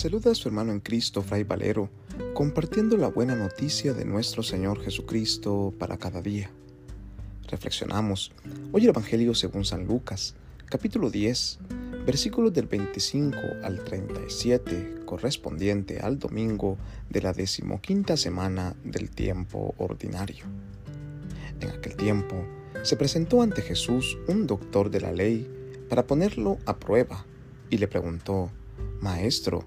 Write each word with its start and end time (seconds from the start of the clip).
saluda 0.00 0.30
a 0.30 0.34
su 0.34 0.48
hermano 0.48 0.72
en 0.72 0.80
Cristo, 0.80 1.20
Fray 1.20 1.44
Valero, 1.44 1.90
compartiendo 2.32 2.96
la 2.96 3.08
buena 3.08 3.36
noticia 3.36 3.92
de 3.92 4.06
nuestro 4.06 4.42
Señor 4.42 4.82
Jesucristo 4.82 5.74
para 5.78 5.98
cada 5.98 6.22
día. 6.22 6.50
Reflexionamos 7.48 8.32
hoy 8.72 8.84
el 8.84 8.88
Evangelio 8.88 9.34
según 9.34 9.66
San 9.66 9.86
Lucas, 9.86 10.36
capítulo 10.64 11.10
10, 11.10 11.58
versículos 12.06 12.54
del 12.54 12.64
25 12.64 13.36
al 13.62 13.84
37, 13.84 15.02
correspondiente 15.04 16.00
al 16.00 16.18
domingo 16.18 16.78
de 17.10 17.20
la 17.20 17.34
decimoquinta 17.34 18.16
semana 18.16 18.74
del 18.82 19.10
tiempo 19.10 19.74
ordinario. 19.76 20.46
En 21.60 21.68
aquel 21.68 21.94
tiempo 21.96 22.42
se 22.84 22.96
presentó 22.96 23.42
ante 23.42 23.60
Jesús 23.60 24.16
un 24.28 24.46
doctor 24.46 24.90
de 24.90 25.02
la 25.02 25.12
ley 25.12 25.46
para 25.90 26.06
ponerlo 26.06 26.56
a 26.64 26.78
prueba 26.78 27.26
y 27.68 27.76
le 27.76 27.86
preguntó, 27.86 28.50
Maestro, 29.02 29.66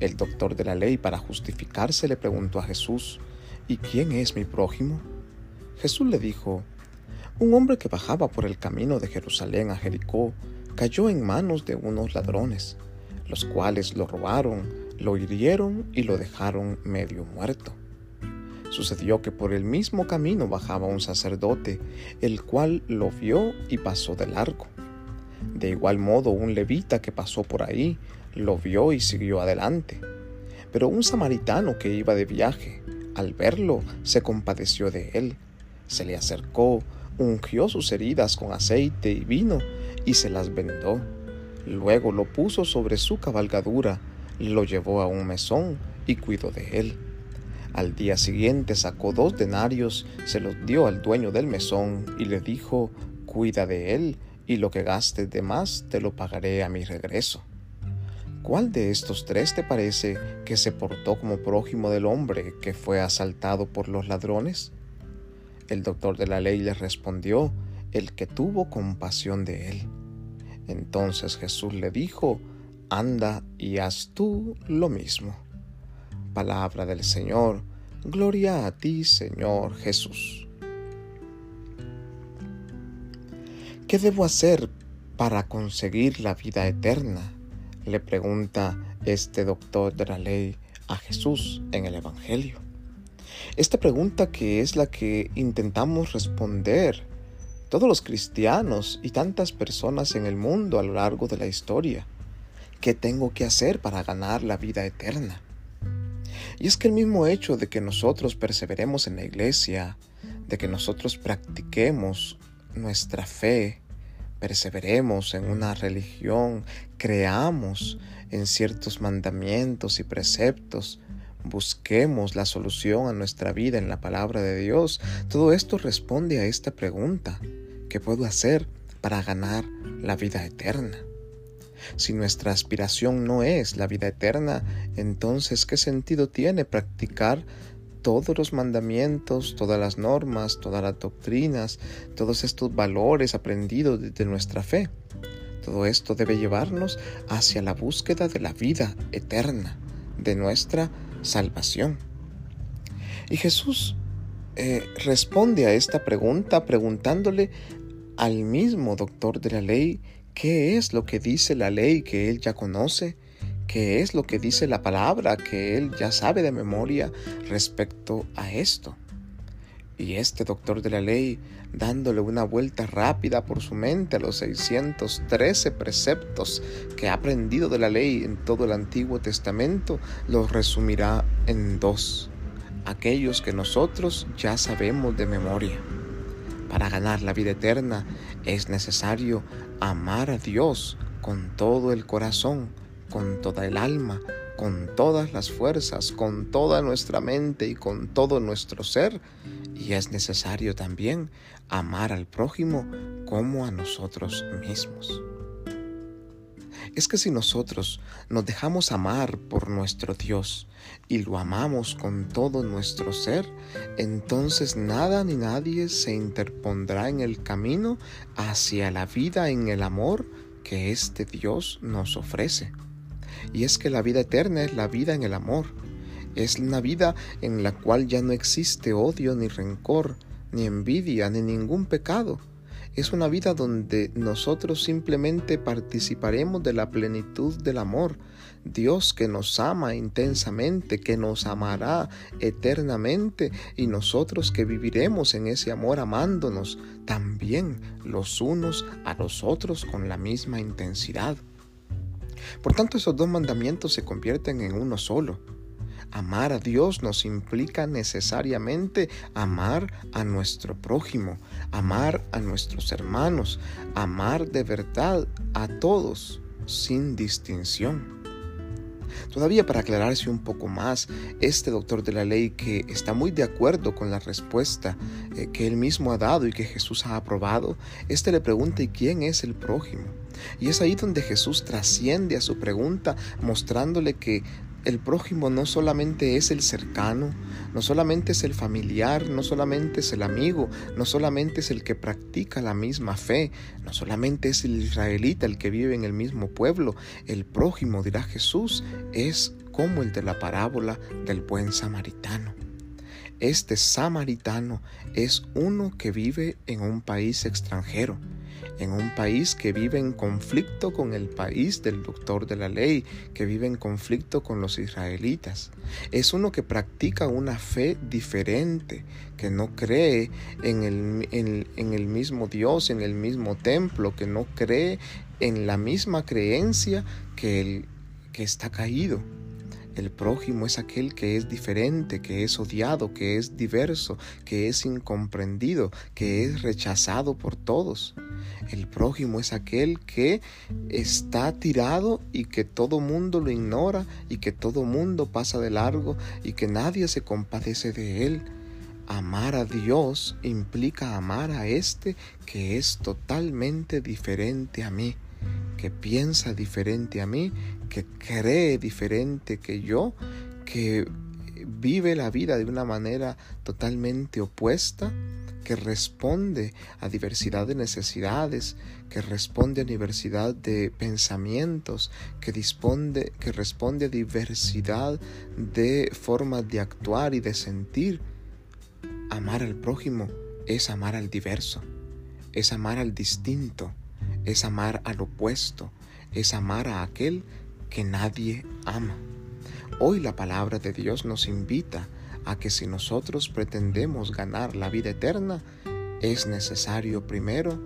El 0.00 0.16
doctor 0.16 0.56
de 0.56 0.64
la 0.64 0.74
ley, 0.74 0.96
para 0.96 1.18
justificarse, 1.18 2.08
le 2.08 2.16
preguntó 2.16 2.58
a 2.58 2.62
Jesús, 2.62 3.20
¿y 3.68 3.76
quién 3.76 4.12
es 4.12 4.34
mi 4.34 4.46
prójimo? 4.46 4.98
Jesús 5.78 6.08
le 6.08 6.18
dijo, 6.18 6.62
un 7.38 7.52
hombre 7.52 7.76
que 7.76 7.88
bajaba 7.88 8.28
por 8.28 8.46
el 8.46 8.58
camino 8.58 8.98
de 8.98 9.08
Jerusalén 9.08 9.70
a 9.70 9.76
Jericó 9.76 10.32
cayó 10.74 11.10
en 11.10 11.22
manos 11.22 11.66
de 11.66 11.74
unos 11.74 12.14
ladrones, 12.14 12.78
los 13.26 13.44
cuales 13.44 13.94
lo 13.94 14.06
robaron, 14.06 14.68
lo 14.98 15.18
hirieron 15.18 15.86
y 15.92 16.04
lo 16.04 16.16
dejaron 16.16 16.78
medio 16.82 17.24
muerto. 17.24 17.74
Sucedió 18.70 19.20
que 19.20 19.32
por 19.32 19.52
el 19.52 19.64
mismo 19.64 20.06
camino 20.06 20.48
bajaba 20.48 20.86
un 20.86 21.00
sacerdote, 21.00 21.78
el 22.22 22.42
cual 22.42 22.82
lo 22.88 23.10
vio 23.10 23.52
y 23.68 23.76
pasó 23.76 24.14
de 24.14 24.26
largo. 24.26 24.66
De 25.54 25.70
igual 25.70 25.98
modo 25.98 26.30
un 26.30 26.54
levita 26.54 27.02
que 27.02 27.12
pasó 27.12 27.42
por 27.42 27.62
ahí 27.62 27.98
lo 28.34 28.58
vio 28.58 28.92
y 28.92 29.00
siguió 29.00 29.40
adelante. 29.40 30.00
Pero 30.72 30.88
un 30.88 31.02
samaritano 31.02 31.78
que 31.78 31.92
iba 31.92 32.14
de 32.14 32.24
viaje, 32.24 32.82
al 33.14 33.34
verlo, 33.34 33.82
se 34.02 34.22
compadeció 34.22 34.90
de 34.90 35.10
él. 35.14 35.36
Se 35.86 36.04
le 36.04 36.16
acercó, 36.16 36.82
ungió 37.18 37.68
sus 37.68 37.90
heridas 37.92 38.36
con 38.36 38.52
aceite 38.52 39.10
y 39.10 39.24
vino 39.24 39.58
y 40.04 40.14
se 40.14 40.30
las 40.30 40.54
vendó. 40.54 41.00
Luego 41.66 42.12
lo 42.12 42.24
puso 42.24 42.64
sobre 42.64 42.96
su 42.96 43.18
cabalgadura, 43.18 44.00
lo 44.38 44.64
llevó 44.64 45.02
a 45.02 45.06
un 45.06 45.26
mesón 45.26 45.78
y 46.06 46.16
cuidó 46.16 46.50
de 46.50 46.80
él. 46.80 46.96
Al 47.72 47.94
día 47.94 48.16
siguiente 48.16 48.74
sacó 48.74 49.12
dos 49.12 49.36
denarios, 49.36 50.06
se 50.24 50.40
los 50.40 50.54
dio 50.66 50.86
al 50.86 51.02
dueño 51.02 51.30
del 51.30 51.46
mesón 51.46 52.04
y 52.18 52.24
le 52.24 52.40
dijo, 52.40 52.90
cuida 53.26 53.66
de 53.66 53.94
él, 53.94 54.16
y 54.46 54.56
lo 54.56 54.70
que 54.70 54.82
gastes 54.82 55.30
de 55.30 55.42
más 55.42 55.84
te 55.88 56.00
lo 56.00 56.16
pagaré 56.16 56.64
a 56.64 56.68
mi 56.68 56.84
regreso. 56.84 57.44
¿Cuál 58.42 58.72
de 58.72 58.90
estos 58.90 59.26
tres 59.26 59.54
te 59.54 59.62
parece 59.62 60.16
que 60.46 60.56
se 60.56 60.72
portó 60.72 61.20
como 61.20 61.38
prójimo 61.38 61.90
del 61.90 62.06
hombre 62.06 62.54
que 62.62 62.72
fue 62.72 63.00
asaltado 63.00 63.66
por 63.66 63.88
los 63.88 64.08
ladrones? 64.08 64.72
El 65.68 65.82
doctor 65.82 66.16
de 66.16 66.26
la 66.26 66.40
ley 66.40 66.58
le 66.58 66.72
respondió, 66.72 67.52
el 67.92 68.12
que 68.12 68.26
tuvo 68.26 68.70
compasión 68.70 69.44
de 69.44 69.68
él. 69.68 69.82
Entonces 70.68 71.36
Jesús 71.36 71.74
le 71.74 71.90
dijo, 71.90 72.40
anda 72.88 73.44
y 73.58 73.78
haz 73.78 74.10
tú 74.14 74.56
lo 74.66 74.88
mismo. 74.88 75.36
Palabra 76.32 76.86
del 76.86 77.04
Señor, 77.04 77.62
gloria 78.04 78.66
a 78.66 78.72
ti 78.72 79.04
Señor 79.04 79.76
Jesús. 79.76 80.48
¿Qué 83.86 83.98
debo 83.98 84.24
hacer 84.24 84.70
para 85.16 85.46
conseguir 85.46 86.20
la 86.20 86.34
vida 86.34 86.66
eterna? 86.66 87.34
Le 87.84 88.00
pregunta 88.00 88.78
este 89.04 89.44
doctor 89.44 89.94
de 89.94 90.06
la 90.06 90.18
ley 90.18 90.56
a 90.88 90.96
Jesús 90.96 91.62
en 91.72 91.86
el 91.86 91.94
Evangelio. 91.94 92.58
Esta 93.56 93.78
pregunta 93.78 94.30
que 94.30 94.60
es 94.60 94.76
la 94.76 94.86
que 94.86 95.30
intentamos 95.34 96.12
responder 96.12 97.02
todos 97.68 97.88
los 97.88 98.02
cristianos 98.02 99.00
y 99.02 99.10
tantas 99.10 99.52
personas 99.52 100.14
en 100.14 100.26
el 100.26 100.36
mundo 100.36 100.78
a 100.78 100.82
lo 100.82 100.94
largo 100.94 101.28
de 101.28 101.36
la 101.36 101.46
historia. 101.46 102.06
¿Qué 102.80 102.94
tengo 102.94 103.32
que 103.32 103.44
hacer 103.44 103.80
para 103.80 104.02
ganar 104.02 104.42
la 104.42 104.56
vida 104.56 104.84
eterna? 104.84 105.40
Y 106.58 106.66
es 106.66 106.76
que 106.76 106.88
el 106.88 106.94
mismo 106.94 107.26
hecho 107.26 107.56
de 107.56 107.68
que 107.68 107.80
nosotros 107.80 108.34
perseveremos 108.34 109.06
en 109.06 109.16
la 109.16 109.24
iglesia, 109.24 109.96
de 110.48 110.58
que 110.58 110.68
nosotros 110.68 111.16
practiquemos 111.16 112.38
nuestra 112.74 113.24
fe, 113.24 113.80
perseveremos 114.40 115.34
en 115.34 115.44
una 115.44 115.74
religión, 115.74 116.64
creamos 116.96 117.98
en 118.30 118.46
ciertos 118.46 119.00
mandamientos 119.00 120.00
y 120.00 120.02
preceptos, 120.02 120.98
busquemos 121.44 122.34
la 122.34 122.46
solución 122.46 123.06
a 123.06 123.12
nuestra 123.12 123.52
vida 123.52 123.78
en 123.78 123.88
la 123.88 124.00
palabra 124.00 124.42
de 124.42 124.58
Dios, 124.58 125.00
todo 125.28 125.52
esto 125.52 125.78
responde 125.78 126.40
a 126.40 126.46
esta 126.46 126.70
pregunta, 126.70 127.38
¿qué 127.88 128.00
puedo 128.00 128.24
hacer 128.24 128.66
para 129.00 129.22
ganar 129.22 129.64
la 130.00 130.16
vida 130.16 130.44
eterna? 130.44 130.98
Si 131.96 132.12
nuestra 132.12 132.52
aspiración 132.52 133.24
no 133.24 133.42
es 133.42 133.76
la 133.76 133.86
vida 133.86 134.08
eterna, 134.08 134.62
entonces 134.96 135.66
¿qué 135.66 135.76
sentido 135.76 136.28
tiene 136.28 136.64
practicar 136.64 137.44
todos 138.02 138.36
los 138.36 138.52
mandamientos, 138.52 139.56
todas 139.56 139.78
las 139.78 139.98
normas, 139.98 140.58
todas 140.60 140.82
las 140.82 140.98
doctrinas, 140.98 141.78
todos 142.14 142.44
estos 142.44 142.74
valores 142.74 143.34
aprendidos 143.34 144.00
desde 144.00 144.24
nuestra 144.24 144.62
fe. 144.62 144.88
Todo 145.64 145.86
esto 145.86 146.14
debe 146.14 146.38
llevarnos 146.38 146.98
hacia 147.28 147.62
la 147.62 147.74
búsqueda 147.74 148.28
de 148.28 148.40
la 148.40 148.52
vida 148.52 148.96
eterna, 149.12 149.78
de 150.18 150.34
nuestra 150.34 150.90
salvación. 151.22 151.98
Y 153.28 153.36
Jesús 153.36 153.96
eh, 154.56 154.82
responde 155.04 155.66
a 155.66 155.74
esta 155.74 156.04
pregunta 156.04 156.64
preguntándole 156.64 157.50
al 158.16 158.42
mismo 158.42 158.96
doctor 158.96 159.40
de 159.40 159.50
la 159.50 159.60
ley 159.60 160.00
qué 160.34 160.76
es 160.76 160.92
lo 160.92 161.04
que 161.04 161.20
dice 161.20 161.54
la 161.54 161.70
ley 161.70 162.02
que 162.02 162.28
él 162.28 162.40
ya 162.40 162.54
conoce 162.54 163.16
qué 163.70 164.00
es 164.00 164.14
lo 164.14 164.24
que 164.24 164.40
dice 164.40 164.66
la 164.66 164.82
palabra 164.82 165.36
que 165.36 165.76
él 165.76 165.92
ya 165.96 166.10
sabe 166.10 166.42
de 166.42 166.50
memoria 166.50 167.12
respecto 167.48 168.26
a 168.34 168.50
esto. 168.50 168.96
Y 169.96 170.14
este 170.14 170.42
doctor 170.42 170.82
de 170.82 170.90
la 170.90 171.00
ley, 171.00 171.38
dándole 171.72 172.20
una 172.20 172.42
vuelta 172.42 172.88
rápida 172.88 173.44
por 173.44 173.60
su 173.60 173.76
mente 173.76 174.16
a 174.16 174.18
los 174.18 174.38
613 174.38 175.70
preceptos 175.70 176.64
que 176.96 177.08
ha 177.08 177.12
aprendido 177.12 177.68
de 177.68 177.78
la 177.78 177.90
ley 177.90 178.24
en 178.24 178.38
todo 178.38 178.64
el 178.64 178.72
Antiguo 178.72 179.20
Testamento, 179.20 180.00
los 180.26 180.50
resumirá 180.50 181.24
en 181.46 181.78
dos, 181.78 182.28
aquellos 182.86 183.40
que 183.40 183.52
nosotros 183.52 184.26
ya 184.36 184.58
sabemos 184.58 185.16
de 185.16 185.26
memoria. 185.26 185.78
Para 186.68 186.88
ganar 186.88 187.22
la 187.22 187.34
vida 187.34 187.52
eterna 187.52 188.04
es 188.44 188.68
necesario 188.68 189.44
amar 189.78 190.28
a 190.28 190.38
Dios 190.38 190.98
con 191.20 191.52
todo 191.56 191.92
el 191.92 192.04
corazón, 192.04 192.79
con 193.10 193.40
toda 193.42 193.66
el 193.66 193.76
alma, 193.76 194.20
con 194.56 194.90
todas 194.96 195.32
las 195.32 195.50
fuerzas, 195.50 196.12
con 196.12 196.50
toda 196.50 196.82
nuestra 196.82 197.20
mente 197.20 197.66
y 197.66 197.74
con 197.74 198.08
todo 198.08 198.40
nuestro 198.40 198.84
ser. 198.84 199.20
Y 199.74 199.92
es 199.94 200.10
necesario 200.10 200.74
también 200.74 201.30
amar 201.68 202.12
al 202.12 202.26
prójimo 202.26 202.86
como 203.26 203.64
a 203.64 203.70
nosotros 203.70 204.44
mismos. 204.60 205.20
Es 206.94 207.06
que 207.06 207.18
si 207.18 207.30
nosotros 207.30 208.00
nos 208.28 208.44
dejamos 208.44 208.90
amar 208.90 209.38
por 209.38 209.68
nuestro 209.68 210.14
Dios 210.14 210.66
y 211.08 211.22
lo 211.22 211.38
amamos 211.38 211.94
con 211.94 212.28
todo 212.28 212.64
nuestro 212.64 213.12
ser, 213.12 213.46
entonces 213.96 214.76
nada 214.76 215.22
ni 215.22 215.36
nadie 215.36 215.88
se 215.88 216.12
interpondrá 216.12 217.08
en 217.08 217.20
el 217.20 217.42
camino 217.42 217.98
hacia 218.36 218.90
la 218.90 219.06
vida 219.06 219.50
en 219.50 219.68
el 219.68 219.82
amor 219.82 220.26
que 220.64 220.90
este 220.90 221.24
Dios 221.24 221.78
nos 221.80 222.16
ofrece. 222.16 222.72
Y 223.52 223.64
es 223.64 223.78
que 223.78 223.90
la 223.90 224.02
vida 224.02 224.20
eterna 224.20 224.62
es 224.62 224.74
la 224.74 224.88
vida 224.88 225.14
en 225.14 225.22
el 225.22 225.34
amor. 225.34 225.66
Es 226.34 226.56
una 226.58 226.80
vida 226.80 227.14
en 227.40 227.62
la 227.62 227.72
cual 227.72 228.06
ya 228.06 228.22
no 228.22 228.32
existe 228.32 228.92
odio 228.92 229.34
ni 229.34 229.48
rencor, 229.48 230.16
ni 230.52 230.66
envidia, 230.66 231.28
ni 231.30 231.42
ningún 231.42 231.86
pecado. 231.86 232.38
es 232.96 233.12
una 233.12 233.28
vida 233.28 233.54
donde 233.54 234.10
nosotros 234.14 234.82
simplemente 234.82 235.58
participaremos 235.58 236.62
de 236.62 236.72
la 236.72 236.90
plenitud 236.90 237.54
del 237.62 237.78
amor. 237.78 238.18
Dios 238.64 239.14
que 239.14 239.26
nos 239.26 239.58
ama 239.58 239.94
intensamente, 239.94 241.00
que 241.00 241.16
nos 241.16 241.46
amará 241.46 242.10
eternamente 242.40 243.52
y 243.76 243.86
nosotros 243.86 244.50
que 244.50 244.64
viviremos 244.64 245.34
en 245.34 245.46
ese 245.46 245.70
amor 245.70 245.98
amándonos 245.98 246.78
también 247.06 247.80
los 248.04 248.40
unos 248.40 248.84
a 249.04 249.14
los 249.14 249.44
otros 249.44 249.84
con 249.84 250.08
la 250.08 250.18
misma 250.18 250.60
intensidad. 250.60 251.36
Por 252.62 252.74
tanto, 252.74 252.96
esos 252.96 253.16
dos 253.16 253.28
mandamientos 253.28 253.92
se 253.92 254.04
convierten 254.04 254.60
en 254.60 254.74
uno 254.74 254.98
solo. 254.98 255.38
Amar 256.12 256.52
a 256.52 256.58
Dios 256.58 257.02
nos 257.02 257.24
implica 257.24 257.86
necesariamente 257.86 259.08
amar 259.34 259.92
a 260.12 260.24
nuestro 260.24 260.74
prójimo, 260.74 261.38
amar 261.70 262.24
a 262.32 262.40
nuestros 262.40 262.90
hermanos, 262.90 263.60
amar 263.94 264.50
de 264.50 264.64
verdad 264.64 265.28
a 265.54 265.68
todos 265.68 266.40
sin 266.66 267.14
distinción. 267.14 268.19
Todavía 269.32 269.66
para 269.66 269.80
aclararse 269.80 270.30
un 270.30 270.38
poco 270.38 270.68
más, 270.68 271.08
este 271.40 271.70
doctor 271.70 272.02
de 272.02 272.12
la 272.12 272.24
ley 272.24 272.50
que 272.50 272.84
está 272.88 273.14
muy 273.14 273.30
de 273.30 273.42
acuerdo 273.42 273.94
con 273.94 274.10
la 274.10 274.18
respuesta 274.18 274.96
eh, 275.36 275.48
que 275.52 275.66
él 275.66 275.76
mismo 275.76 276.12
ha 276.12 276.18
dado 276.18 276.46
y 276.46 276.52
que 276.52 276.64
Jesús 276.64 277.06
ha 277.06 277.16
aprobado, 277.16 277.76
este 278.08 278.32
le 278.32 278.40
pregunta 278.40 278.82
¿y 278.82 278.88
quién 278.88 279.22
es 279.22 279.44
el 279.44 279.54
prójimo? 279.54 280.04
Y 280.58 280.68
es 280.68 280.80
ahí 280.80 280.94
donde 280.94 281.22
Jesús 281.22 281.64
trasciende 281.64 282.36
a 282.36 282.40
su 282.40 282.58
pregunta 282.58 283.16
mostrándole 283.42 284.14
que 284.14 284.42
el 284.84 284.98
prójimo 284.98 285.50
no 285.50 285.66
solamente 285.66 286.36
es 286.36 286.50
el 286.50 286.62
cercano, 286.62 287.34
no 287.74 287.82
solamente 287.82 288.32
es 288.32 288.44
el 288.44 288.54
familiar, 288.54 289.28
no 289.28 289.42
solamente 289.42 290.00
es 290.00 290.12
el 290.12 290.22
amigo, 290.22 290.68
no 290.96 291.04
solamente 291.04 291.60
es 291.60 291.70
el 291.70 291.84
que 291.84 291.94
practica 291.94 292.60
la 292.62 292.74
misma 292.74 293.16
fe, 293.16 293.52
no 293.84 293.92
solamente 293.92 294.48
es 294.48 294.64
el 294.64 294.82
israelita 294.82 295.46
el 295.46 295.58
que 295.58 295.70
vive 295.70 295.94
en 295.94 296.04
el 296.04 296.12
mismo 296.12 296.48
pueblo, 296.48 296.96
el 297.26 297.44
prójimo, 297.44 298.02
dirá 298.02 298.22
Jesús, 298.22 298.82
es 299.12 299.54
como 299.72 300.02
el 300.02 300.12
de 300.12 300.22
la 300.22 300.38
parábola 300.38 300.98
del 301.26 301.42
buen 301.42 301.72
samaritano. 301.72 302.54
Este 303.38 303.76
samaritano 303.76 304.82
es 305.14 305.44
uno 305.54 305.92
que 305.96 306.10
vive 306.10 306.58
en 306.66 306.82
un 306.82 307.00
país 307.00 307.46
extranjero, 307.46 308.18
en 308.78 308.92
un 308.92 309.14
país 309.14 309.54
que 309.54 309.72
vive 309.72 309.98
en 309.98 310.12
conflicto 310.12 310.92
con 310.92 311.14
el 311.14 311.28
país 311.28 311.82
del 311.82 312.02
doctor 312.02 312.46
de 312.46 312.56
la 312.56 312.68
ley, 312.68 313.04
que 313.34 313.46
vive 313.46 313.66
en 313.66 313.76
conflicto 313.76 314.42
con 314.42 314.60
los 314.60 314.78
israelitas. 314.78 315.70
Es 316.10 316.32
uno 316.32 316.52
que 316.52 316.62
practica 316.62 317.26
una 317.26 317.58
fe 317.58 317.96
diferente, 318.08 319.04
que 319.36 319.50
no 319.50 319.74
cree 319.74 320.30
en 320.62 320.82
el, 320.82 321.28
en, 321.32 321.92
el 321.92 322.06
mismo 322.06 322.46
Dios, 322.46 322.90
en 322.90 323.00
el 323.00 323.14
mismo 323.14 323.56
templo, 323.56 324.14
que 324.14 324.26
no 324.26 324.46
cree 324.54 324.98
en 325.40 325.66
la 325.66 325.76
misma 325.76 326.24
creencia 326.24 327.04
que 327.36 327.60
el 327.60 327.86
que 328.32 328.42
está 328.42 328.70
caído. 328.70 329.22
El 330.00 330.10
prójimo 330.10 330.64
es 330.64 330.78
aquel 330.78 331.14
que 331.14 331.36
es 331.36 331.50
diferente, 331.50 332.22
que 332.22 332.42
es 332.42 332.58
odiado, 332.58 333.12
que 333.12 333.36
es 333.36 333.58
diverso, 333.58 334.16
que 334.46 334.66
es 334.66 334.86
incomprendido, 334.86 335.90
que 336.14 336.42
es 336.42 336.62
rechazado 336.62 337.36
por 337.36 337.54
todos. 337.54 338.14
El 338.70 338.88
prójimo 338.88 339.40
es 339.40 339.52
aquel 339.52 340.00
que 340.00 340.40
está 340.88 341.52
tirado 341.52 342.22
y 342.32 342.46
que 342.46 342.64
todo 342.64 342.98
mundo 342.98 343.40
lo 343.40 343.50
ignora 343.50 344.06
y 344.30 344.38
que 344.38 344.52
todo 344.52 344.84
mundo 344.84 345.26
pasa 345.26 345.58
de 345.58 345.68
largo 345.68 346.16
y 346.42 346.54
que 346.54 346.66
nadie 346.66 347.06
se 347.06 347.20
compadece 347.20 347.92
de 347.92 348.24
él. 348.24 348.42
Amar 349.06 349.54
a 349.54 349.66
Dios 349.66 350.34
implica 350.42 351.14
amar 351.14 351.50
a 351.50 351.66
este 351.66 352.16
que 352.46 352.78
es 352.78 352.96
totalmente 353.02 354.00
diferente 354.00 354.82
a 354.82 354.90
mí, 354.90 355.14
que 355.76 355.90
piensa 355.90 356.54
diferente 356.54 357.20
a 357.20 357.26
mí, 357.26 357.52
que 357.90 358.06
cree 358.06 358.78
diferente 358.78 359.58
que 359.58 359.82
yo, 359.82 360.14
que 360.64 361.06
vive 361.66 362.16
la 362.16 362.30
vida 362.30 362.56
de 362.56 362.64
una 362.64 362.86
manera 362.86 363.36
totalmente 363.64 364.40
opuesta 364.40 365.12
que 365.64 365.76
responde 365.76 366.72
a 367.00 367.08
diversidad 367.08 367.66
de 367.66 367.74
necesidades, 367.74 368.76
que 369.08 369.20
responde 369.20 369.82
a 369.82 369.84
diversidad 369.84 370.54
de 370.54 370.90
pensamientos, 370.90 372.10
que, 372.40 372.50
dispone, 372.50 373.32
que 373.38 373.52
responde 373.52 374.06
a 374.06 374.08
diversidad 374.08 375.20
de 375.56 376.10
formas 376.12 376.66
de 376.66 376.80
actuar 376.80 377.34
y 377.34 377.40
de 377.40 377.54
sentir. 377.54 378.20
Amar 379.30 379.62
al 379.62 379.76
prójimo 379.76 380.28
es 380.66 380.90
amar 380.90 381.14
al 381.14 381.30
diverso, 381.30 381.82
es 382.52 382.72
amar 382.72 382.98
al 382.98 383.14
distinto, 383.14 383.92
es 384.44 384.64
amar 384.64 385.02
al 385.04 385.20
opuesto, 385.20 385.92
es 386.32 386.54
amar 386.54 386.88
a 386.88 387.02
aquel 387.02 387.44
que 387.90 388.04
nadie 388.04 388.64
ama. 388.86 389.16
Hoy 389.98 390.20
la 390.20 390.36
palabra 390.36 390.78
de 390.78 390.92
Dios 390.92 391.24
nos 391.24 391.46
invita 391.46 392.08
a 392.44 392.58
que 392.58 392.70
si 392.70 392.86
nosotros 392.86 393.48
pretendemos 393.48 394.32
ganar 394.32 394.76
la 394.76 394.88
vida 394.88 395.10
eterna, 395.10 395.62
es 396.22 396.46
necesario 396.46 397.26
primero 397.26 397.78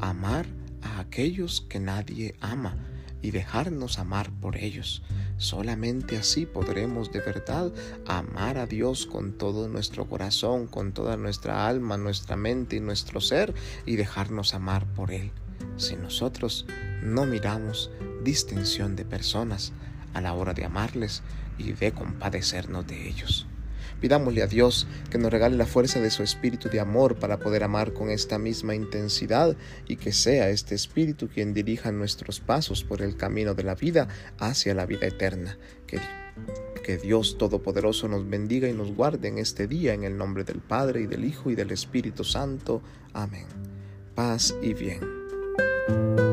amar 0.00 0.46
a 0.82 0.98
aquellos 0.98 1.60
que 1.60 1.78
nadie 1.78 2.34
ama 2.40 2.76
y 3.22 3.30
dejarnos 3.30 3.98
amar 3.98 4.30
por 4.40 4.56
ellos. 4.56 5.02
Solamente 5.36 6.16
así 6.16 6.46
podremos 6.46 7.12
de 7.12 7.20
verdad 7.20 7.72
amar 8.06 8.58
a 8.58 8.66
Dios 8.66 9.06
con 9.06 9.32
todo 9.36 9.68
nuestro 9.68 10.06
corazón, 10.06 10.66
con 10.66 10.92
toda 10.92 11.16
nuestra 11.16 11.68
alma, 11.68 11.98
nuestra 11.98 12.36
mente 12.36 12.76
y 12.76 12.80
nuestro 12.80 13.20
ser 13.20 13.54
y 13.86 13.96
dejarnos 13.96 14.54
amar 14.54 14.86
por 14.94 15.12
Él. 15.12 15.30
Si 15.76 15.96
nosotros 15.96 16.66
no 17.02 17.26
miramos 17.26 17.90
distinción 18.22 18.96
de 18.96 19.04
personas 19.04 19.72
a 20.14 20.20
la 20.20 20.32
hora 20.32 20.54
de 20.54 20.64
amarles 20.64 21.22
y 21.58 21.72
de 21.72 21.92
compadecernos 21.92 22.86
de 22.86 23.08
ellos. 23.08 23.46
Pidámosle 24.00 24.42
a 24.42 24.46
Dios 24.46 24.86
que 25.10 25.18
nos 25.18 25.30
regale 25.30 25.56
la 25.56 25.66
fuerza 25.66 26.00
de 26.00 26.10
su 26.10 26.22
espíritu 26.22 26.70
de 26.70 26.80
amor 26.80 27.16
para 27.16 27.38
poder 27.38 27.62
amar 27.62 27.92
con 27.92 28.08
esta 28.08 28.38
misma 28.38 28.74
intensidad 28.74 29.56
y 29.86 29.96
que 29.96 30.12
sea 30.12 30.48
este 30.48 30.74
espíritu 30.74 31.28
quien 31.28 31.52
dirija 31.52 31.92
nuestros 31.92 32.40
pasos 32.40 32.82
por 32.82 33.02
el 33.02 33.16
camino 33.16 33.54
de 33.54 33.64
la 33.64 33.74
vida 33.74 34.08
hacia 34.38 34.74
la 34.74 34.86
vida 34.86 35.06
eterna. 35.06 35.58
Que, 35.86 36.00
que 36.82 36.96
Dios 36.96 37.36
Todopoderoso 37.36 38.08
nos 38.08 38.28
bendiga 38.28 38.68
y 38.68 38.72
nos 38.72 38.94
guarde 38.94 39.28
en 39.28 39.38
este 39.38 39.66
día 39.66 39.92
en 39.92 40.04
el 40.04 40.16
nombre 40.16 40.44
del 40.44 40.60
Padre 40.60 41.02
y 41.02 41.06
del 41.06 41.26
Hijo 41.26 41.50
y 41.50 41.54
del 41.54 41.70
Espíritu 41.70 42.24
Santo. 42.24 42.82
Amén. 43.12 43.46
Paz 44.14 44.54
y 44.62 44.72
bien. 44.72 46.29